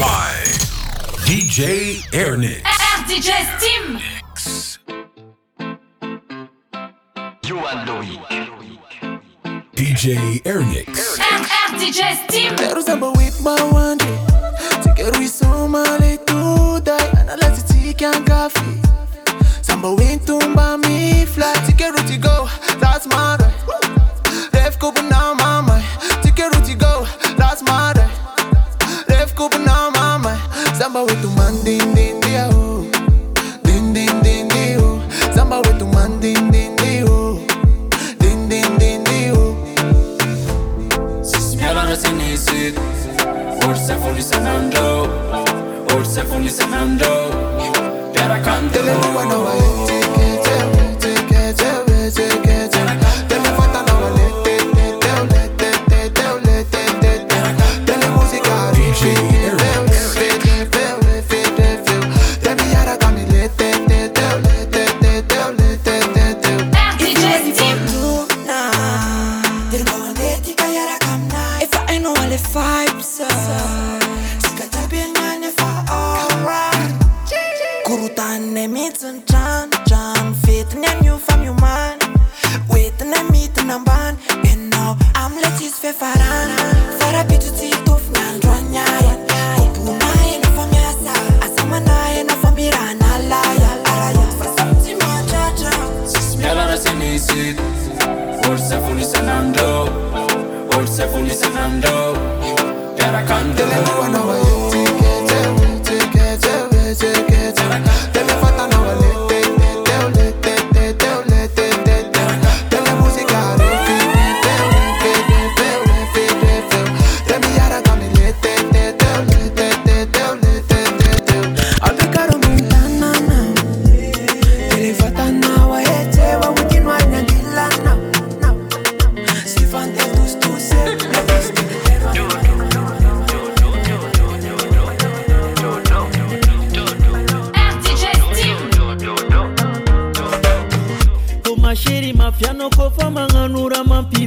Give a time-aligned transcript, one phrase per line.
[0.00, 0.32] by
[1.28, 2.62] DJ Airnix.
[3.04, 4.00] DJ Steam.
[7.44, 8.20] Johan Loïc.
[9.76, 10.88] DJ Airnix.
[11.76, 12.56] DJ Steam.
[12.56, 14.18] Quero samba with my one day.
[14.82, 17.04] Te quero isoma le tudai.
[17.28, 18.80] Ana se ti can coffee.
[19.60, 21.52] Samba win tumba mi fly.
[21.66, 22.48] Te quero to go.
[22.80, 24.54] That's my right.
[24.54, 25.02] Ref couple
[42.90, 43.26] i sitt
[43.68, 45.06] Orsa får lyssna ändå
[45.96, 47.30] Orsa får lyssna ändå
[48.14, 48.30] Där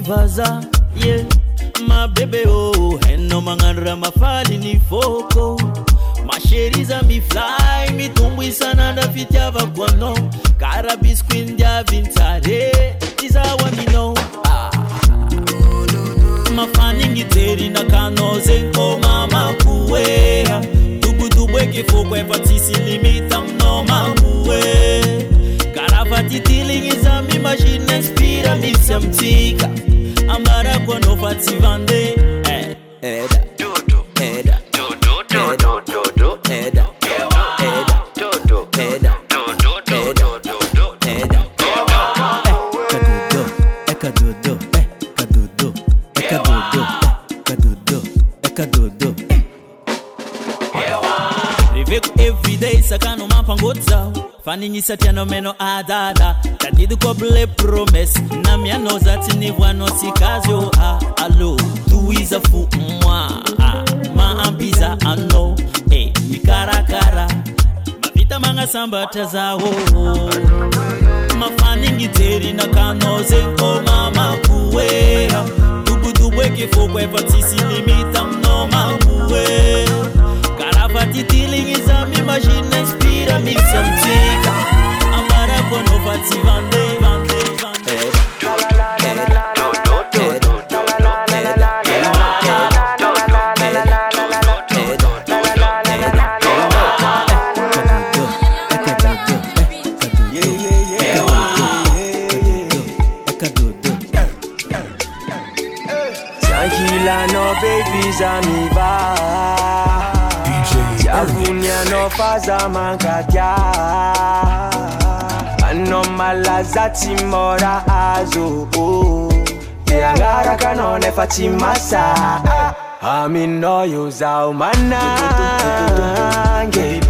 [0.05, 1.23] ye yeah.
[1.87, 5.61] mabebe o heno manganura mafali ni foko
[6.25, 10.17] masheri za mifly mitumbwisana ndafitya vagono
[10.57, 14.71] karabiskwindya vintare izawa mino ah.
[16.55, 20.61] mafaningiteri na kanoze nkoma makuwea
[20.99, 24.63] dubudubwekifokwevatsisilimita mnomakuwe
[25.75, 29.69] karafatitilingiza mashine inspira misya mtika
[30.29, 32.15] ambara kwa nofati vande
[32.49, 33.52] eh, eh, da.
[54.53, 58.13] Mampangotsa faninyisa tiano meno adada tadidu koble promes.
[58.43, 60.99] Na miano zati nivwano sikazyo a.
[61.17, 61.57] Alo
[61.89, 62.67] tuiza fu
[63.01, 63.29] mwa.
[63.59, 63.83] A
[64.15, 65.55] maambiza ano.
[65.91, 67.27] E mikarakara
[68.01, 69.73] mavita manga sambata zawo
[71.39, 75.43] mafaningiteri na kanoze nkoma makuwera
[75.85, 77.62] dubudubwekifokwevatsisilimita
[112.69, 113.55] mangatia
[115.69, 118.67] anao malaza tsy mora azo.
[119.85, 122.15] De agnaraka anao nefa tsy masa.
[123.01, 124.83] Aminao io zaho manangy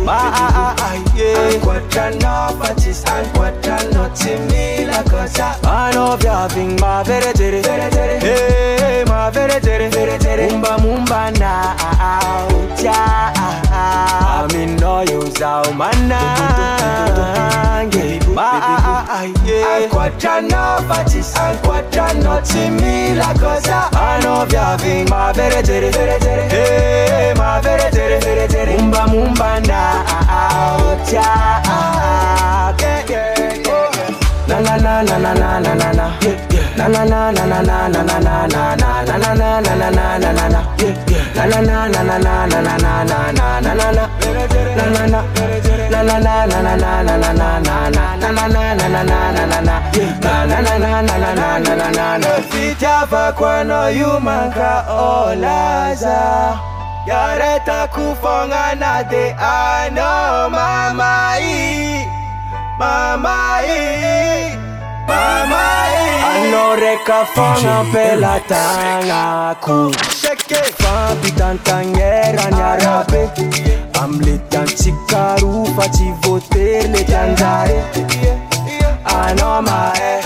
[0.05, 12.47] maaaatranao fa tsisy ankoatranao tsy mila kosa anao viavigny maveretere eh, eh, maveretere ombamombanao
[12.77, 13.62] tia
[14.19, 16.19] aminoyuza umanange
[19.75, 27.89] Aquatrano batis, aquatrano timila cosa Ano viaving, ma vere tere vere tere Hey, ma vere
[27.91, 31.23] tere vere tere Umba mumba na aotia
[34.47, 36.07] Na na na na na na na na na.
[36.77, 40.17] Na na na na na na na na na Na na na na na na
[40.17, 40.61] na na na
[41.35, 44.85] Na na na na na na na na na na na Na na na Na
[44.89, 45.21] na na
[45.89, 47.31] Na na na na na na na na
[47.83, 49.75] na na na Na na na na na na na na na
[50.23, 56.19] Na na na na na na na na na na na Fitava kwano yumanka olaza
[57.05, 62.07] Yareta kufonga na de ano mamai
[62.79, 64.57] Mamai
[65.07, 69.55] Allora cafona per la tanga
[70.77, 73.31] Fabi tantagnera ni arabe
[73.99, 77.89] Amle tantsikaru faci voter le tanzare
[79.03, 80.19] Anò ma è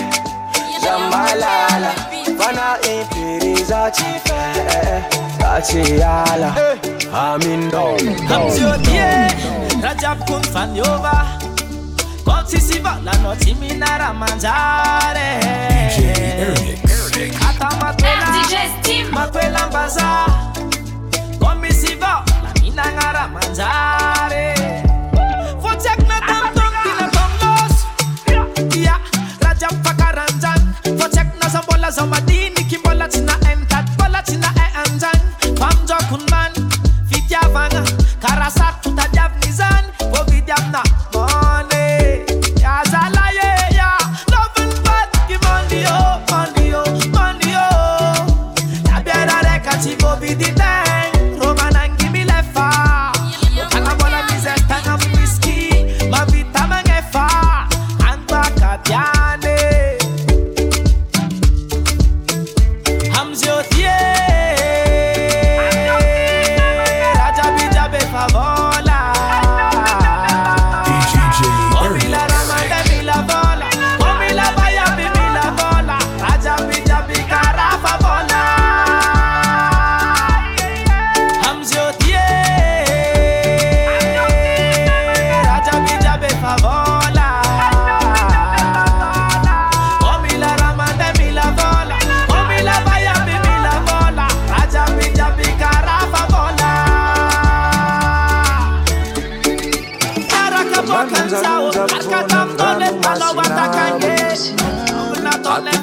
[0.81, 1.93] Zamalala
[2.37, 5.07] Vana imperiza ci fe
[5.37, 6.53] Taci ala
[7.11, 7.97] Amin dom
[8.27, 11.46] Hamzio die Rajab kun fan yova.
[12.47, 15.39] sisy volanao tsy mihinara manjare.
[17.49, 20.25] Atamaatoelambaza
[21.39, 22.23] ko misy vola
[22.55, 24.55] mihinanara manjare.
[25.61, 27.75] Fo tsy akina tamitono tinataomilos
[28.75, 28.95] ia
[29.41, 30.65] raha jiaby fakaranjany
[30.99, 34.73] fo tsy akina za mbola zao madiniky mbola tsy nahainy tady mbola tsy nahay e
[34.83, 35.21] anjany
[35.59, 36.55] fa mijokony many
[37.09, 37.83] fitiavagna
[38.21, 38.76] karaha sat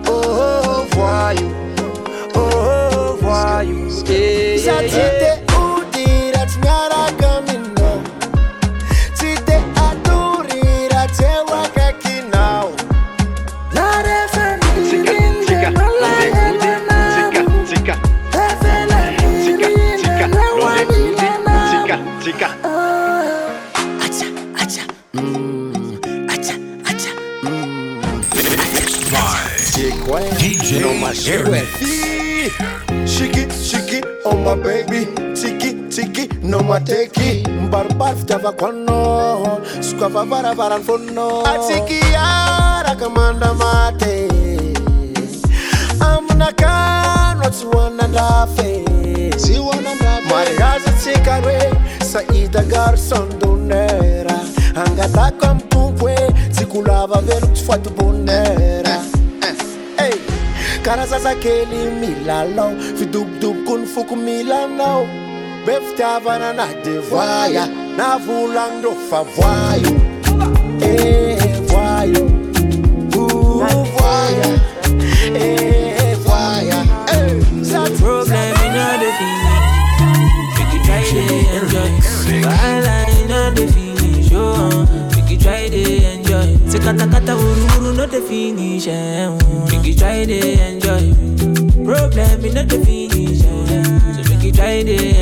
[0.07, 1.49] oh voyo
[2.35, 3.79] oho voyo
[29.83, 31.11] DJ Queen, DJ you know my
[33.05, 35.05] Shake it, shake it, oh my baby.
[35.35, 39.59] Tiki, tiki, no ma teki Mbarbar fitava kono.
[39.83, 44.29] Suka vavara varan fono Atiki yara kamanda mate.
[45.99, 48.85] Amuna kano tuwana ndafe.
[49.37, 50.29] Ziwana ndafe.
[50.29, 51.73] Mariazi tsikare
[52.11, 54.39] Saida garson dunera
[54.75, 56.15] Angataka mtumpwe
[56.51, 58.82] Zikulava velu tufuatu bonera.
[60.83, 65.05] Karaha zazakely milalao fidobidoboko ny foko milanao
[65.65, 69.93] be fitiavana na de voaya na volagndreo fa voaio
[70.81, 71.37] Eh,
[71.69, 72.25] voaio
[73.95, 74.49] voaya
[75.35, 76.79] Eh, voaya
[77.13, 79.53] Eh, Sat- Problem in the finish.
[80.57, 81.03] Make you try
[81.57, 81.91] enjoy.
[82.45, 84.29] Wahala in all the finish.
[85.15, 86.47] Make you try to enjoy.
[86.69, 88.87] Say kata kata uru uru no the finish.
[89.71, 90.72] Make you try to enjoy
[92.43, 92.83] me not the.
[93.39, 95.12] So make you try it.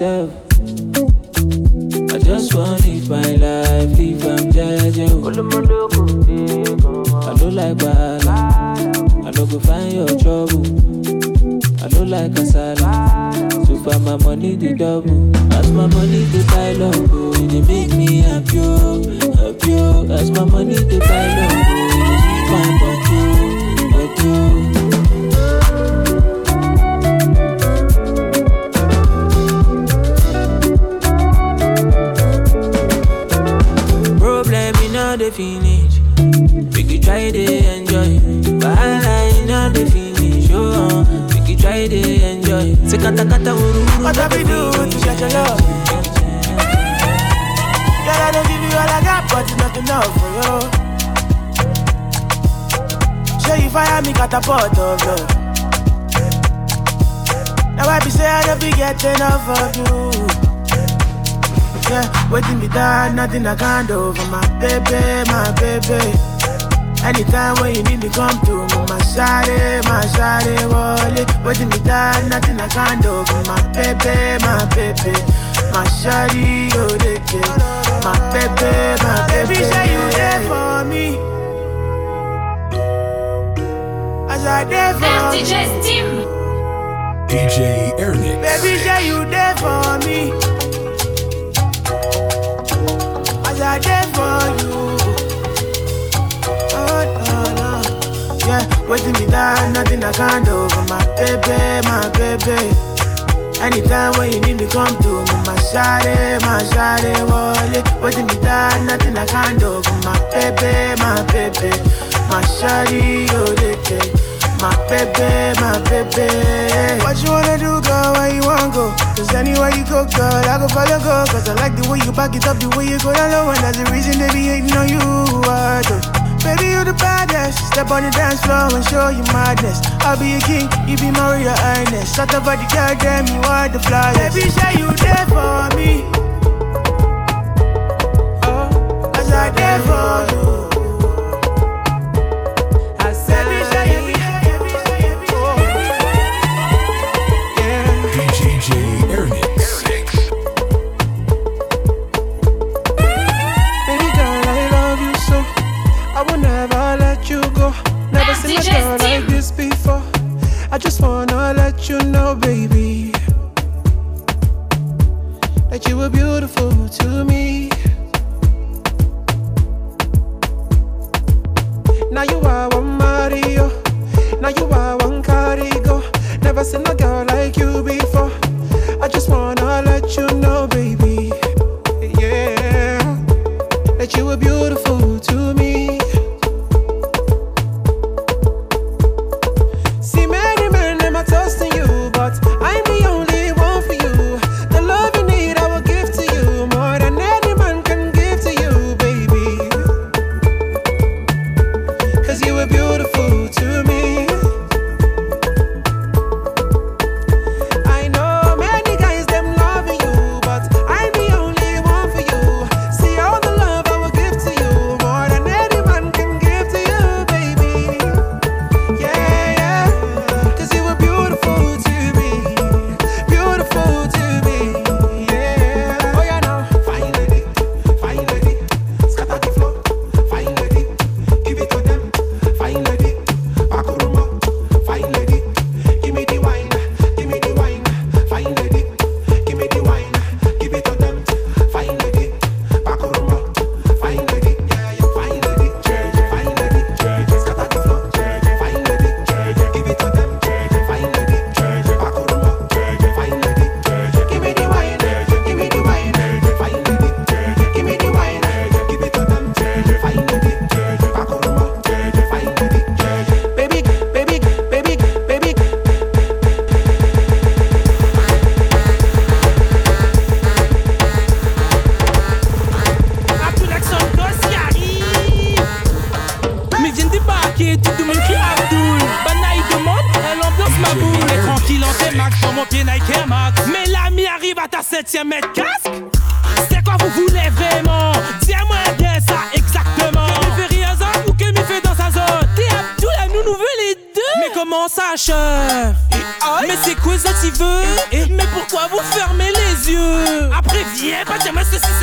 [0.00, 0.43] Myself.
[36.94, 38.22] Could try to enjoy.
[38.62, 40.46] Wahala in all the finish.
[40.52, 41.02] Oh,
[41.34, 42.76] we could try to enjoy.
[42.86, 44.04] Say kata kata uru uru.
[44.04, 45.58] What have we do to get your love?
[48.06, 50.54] Girl, I don't give you all I got, but it's not enough for you.
[53.42, 55.26] Show you fire me catapult of love.
[57.74, 60.14] Now I be say I don't be getting enough of you.
[61.90, 66.23] Yeah, waiting me down, nothing I can't do for my baby, my baby.
[67.04, 71.28] Anytime when you need me, come to me, my shawty, eh, my shawty, wallet.
[71.44, 75.12] Waiting me down, nothing I can't do for my baby, my baby.
[75.72, 77.44] My shawty, oh, they get
[78.04, 78.72] my baby,
[79.04, 79.48] my baby.
[79.48, 81.06] Baby, say you there for me.
[84.32, 86.06] As I there for RDJ Steam.
[87.28, 88.40] DJ Airnix.
[88.40, 90.32] Baby, say you there for me.
[93.46, 95.03] As I there for you.
[98.46, 102.58] Yeah, waiting me down, nothing I can't do for my baby, my baby.
[103.60, 107.84] Anytime when you need me, come to me, my shawty, my shawty, wallet.
[108.02, 111.72] Waiting me down, nothing I can't do for my baby, my baby.
[112.28, 113.74] My shawty, oh, they.
[114.64, 116.24] My baby, my baby.
[117.04, 118.12] What you wanna do, girl?
[118.16, 118.94] Where you wanna go?
[119.12, 121.24] Cause anywhere you go, girl, I go follow, go.
[121.28, 123.50] Cause I like the way you back it up, the way you go down low.
[123.52, 124.93] And that's the reason they be hating on you.
[127.74, 129.80] Step on the dance floor and show you madness.
[130.06, 132.14] I'll be a king, you be my real highness.
[132.14, 134.32] Shut up, body, girl, damn, you are the flyest.
[134.32, 136.04] Baby, say you there for me.
[138.44, 140.53] Oh, as I there for you.
[161.88, 163.10] You know, baby,
[165.70, 167.68] that you were beautiful to me.
[172.10, 173.68] Now you are one Mario.
[174.40, 176.02] Now you are one Carigo.
[176.42, 176.94] Never seen a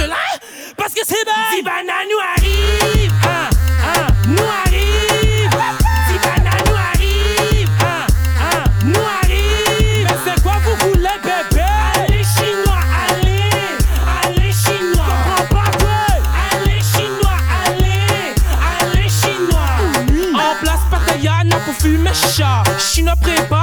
[0.01, 0.15] cela
[0.77, 3.50] Parce que c'est bas Zibana nous arrive ah,
[3.84, 5.51] ah, Nous arrive.
[6.08, 8.08] Zibana nous arrive ah,
[8.39, 10.08] ah, Nous arrive.
[10.08, 11.63] Mais c'est quoi vous voulez bébé?
[11.96, 13.43] Allez chinois, allez
[14.24, 15.05] Allez chinois.
[15.05, 16.01] Comprends pas quoi
[16.51, 18.36] Allez chinois, allez
[18.81, 19.77] Allez chinois.
[20.34, 23.60] En place Patayana pour fumer chat Chinois prépa,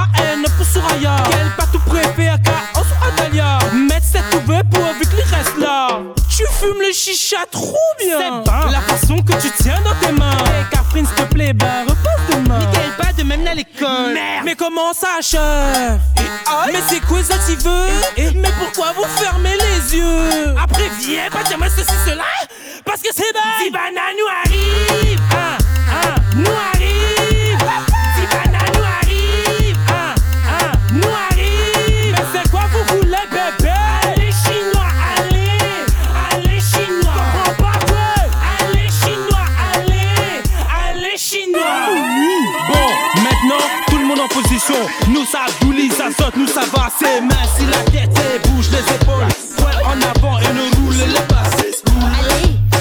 [6.89, 8.43] le chicha trop bien.
[8.43, 10.31] C'est la façon que tu tiens dans tes mains.
[10.31, 14.17] Hey Catherine s'il te plaît, bah repose demain Nickel pas de même à l'école.
[14.43, 15.39] Mais comment ça chef?
[16.73, 18.33] Mais c'est quoi ça tu veux?
[18.35, 20.55] Mais pourquoi vous fermez les yeux?
[20.61, 22.23] Après viens pas dire moi ceci cela.
[22.85, 24.48] Parce que c'est bas Zibana nous arrive
[45.19, 48.69] Nous ça douli, ça saute, nous ça va C'est mains si la tête et bouge
[48.71, 49.27] les épaules.
[49.57, 51.83] Poil en avant et ne roule les passes.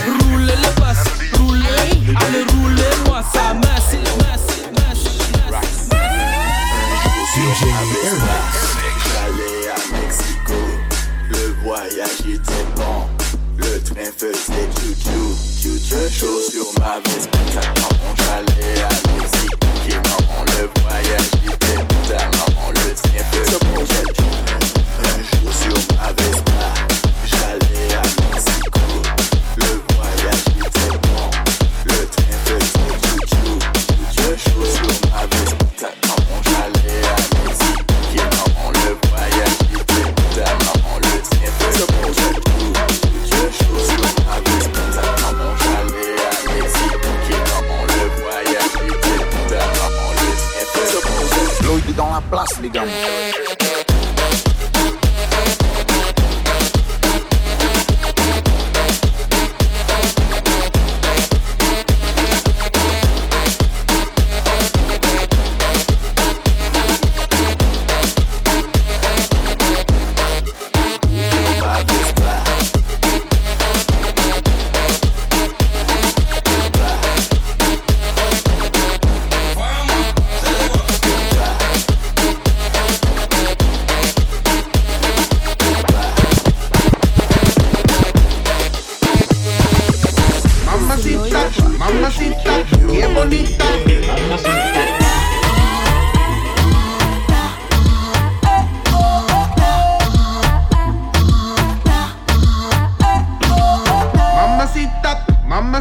[0.07, 1.05] Roule les passes
[1.37, 2.45] Roule Allez.
[2.45, 3.55] roulez-moi ça.
[7.35, 7.63] DJ
[8.05, 8.55] Airmax.
[9.11, 10.61] J'allais à Mexico,
[11.31, 13.09] le voyage était bon.
[13.57, 17.31] Le train faisait chou-chou, chou-chou chaud sur ma veste.
[17.55, 19.59] Maman, j'allais à Mexico,
[20.47, 21.58] le voyage
[23.45, 24.18] disappointment.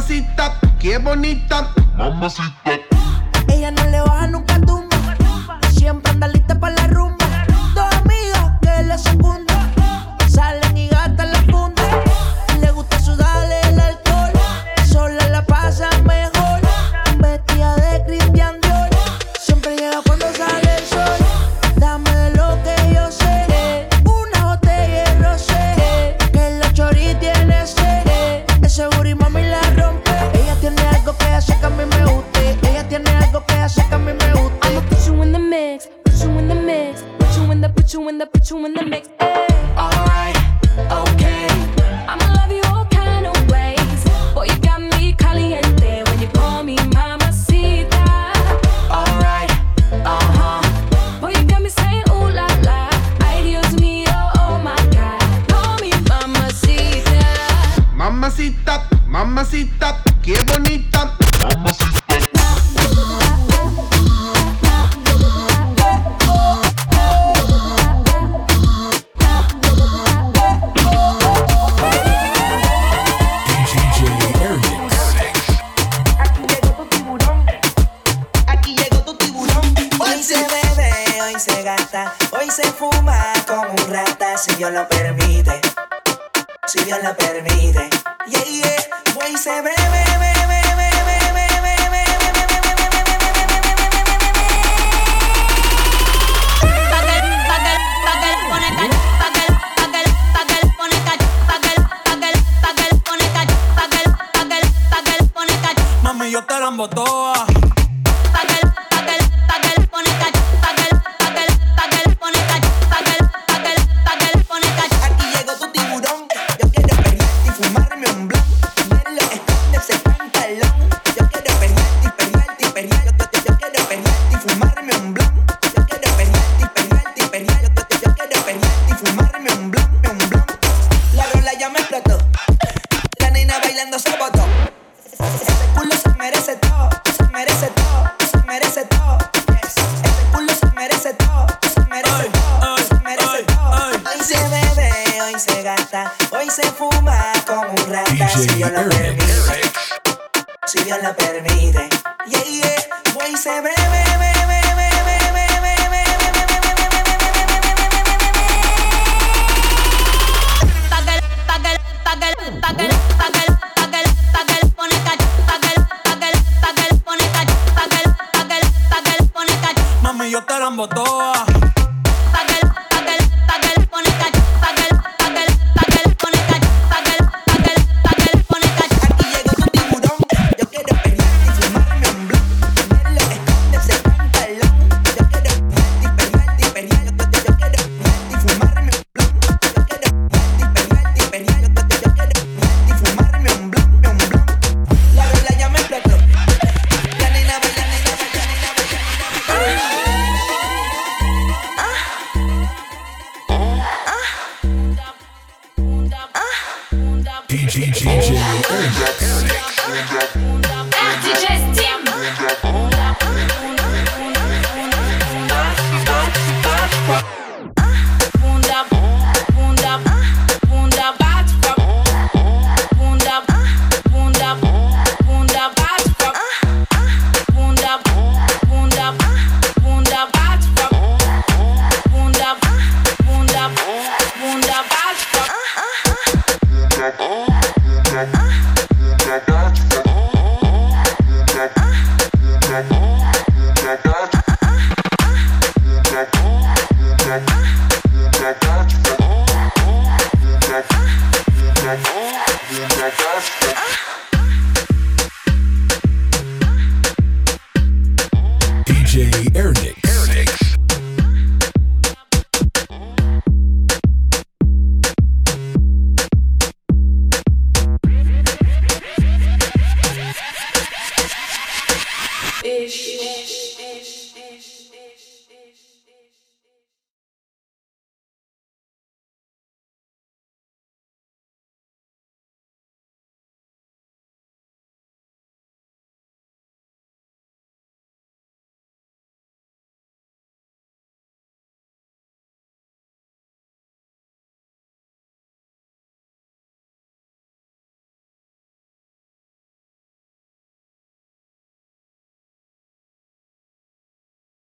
[0.08, 1.70] Mamacita, qué bonita.
[1.96, 2.97] Mamacita.
[39.38, 40.17] Alright,
[83.70, 85.60] un rata si Dios lo permite.
[86.66, 87.90] Si Dios lo permite.
[88.26, 88.76] Yeah, yeah,
[89.14, 91.88] güey, se bebe, bebe, bebe, bebe, bebe.
[106.02, 107.46] Mami, yo te la embotoa
[217.08, 217.37] Bunda,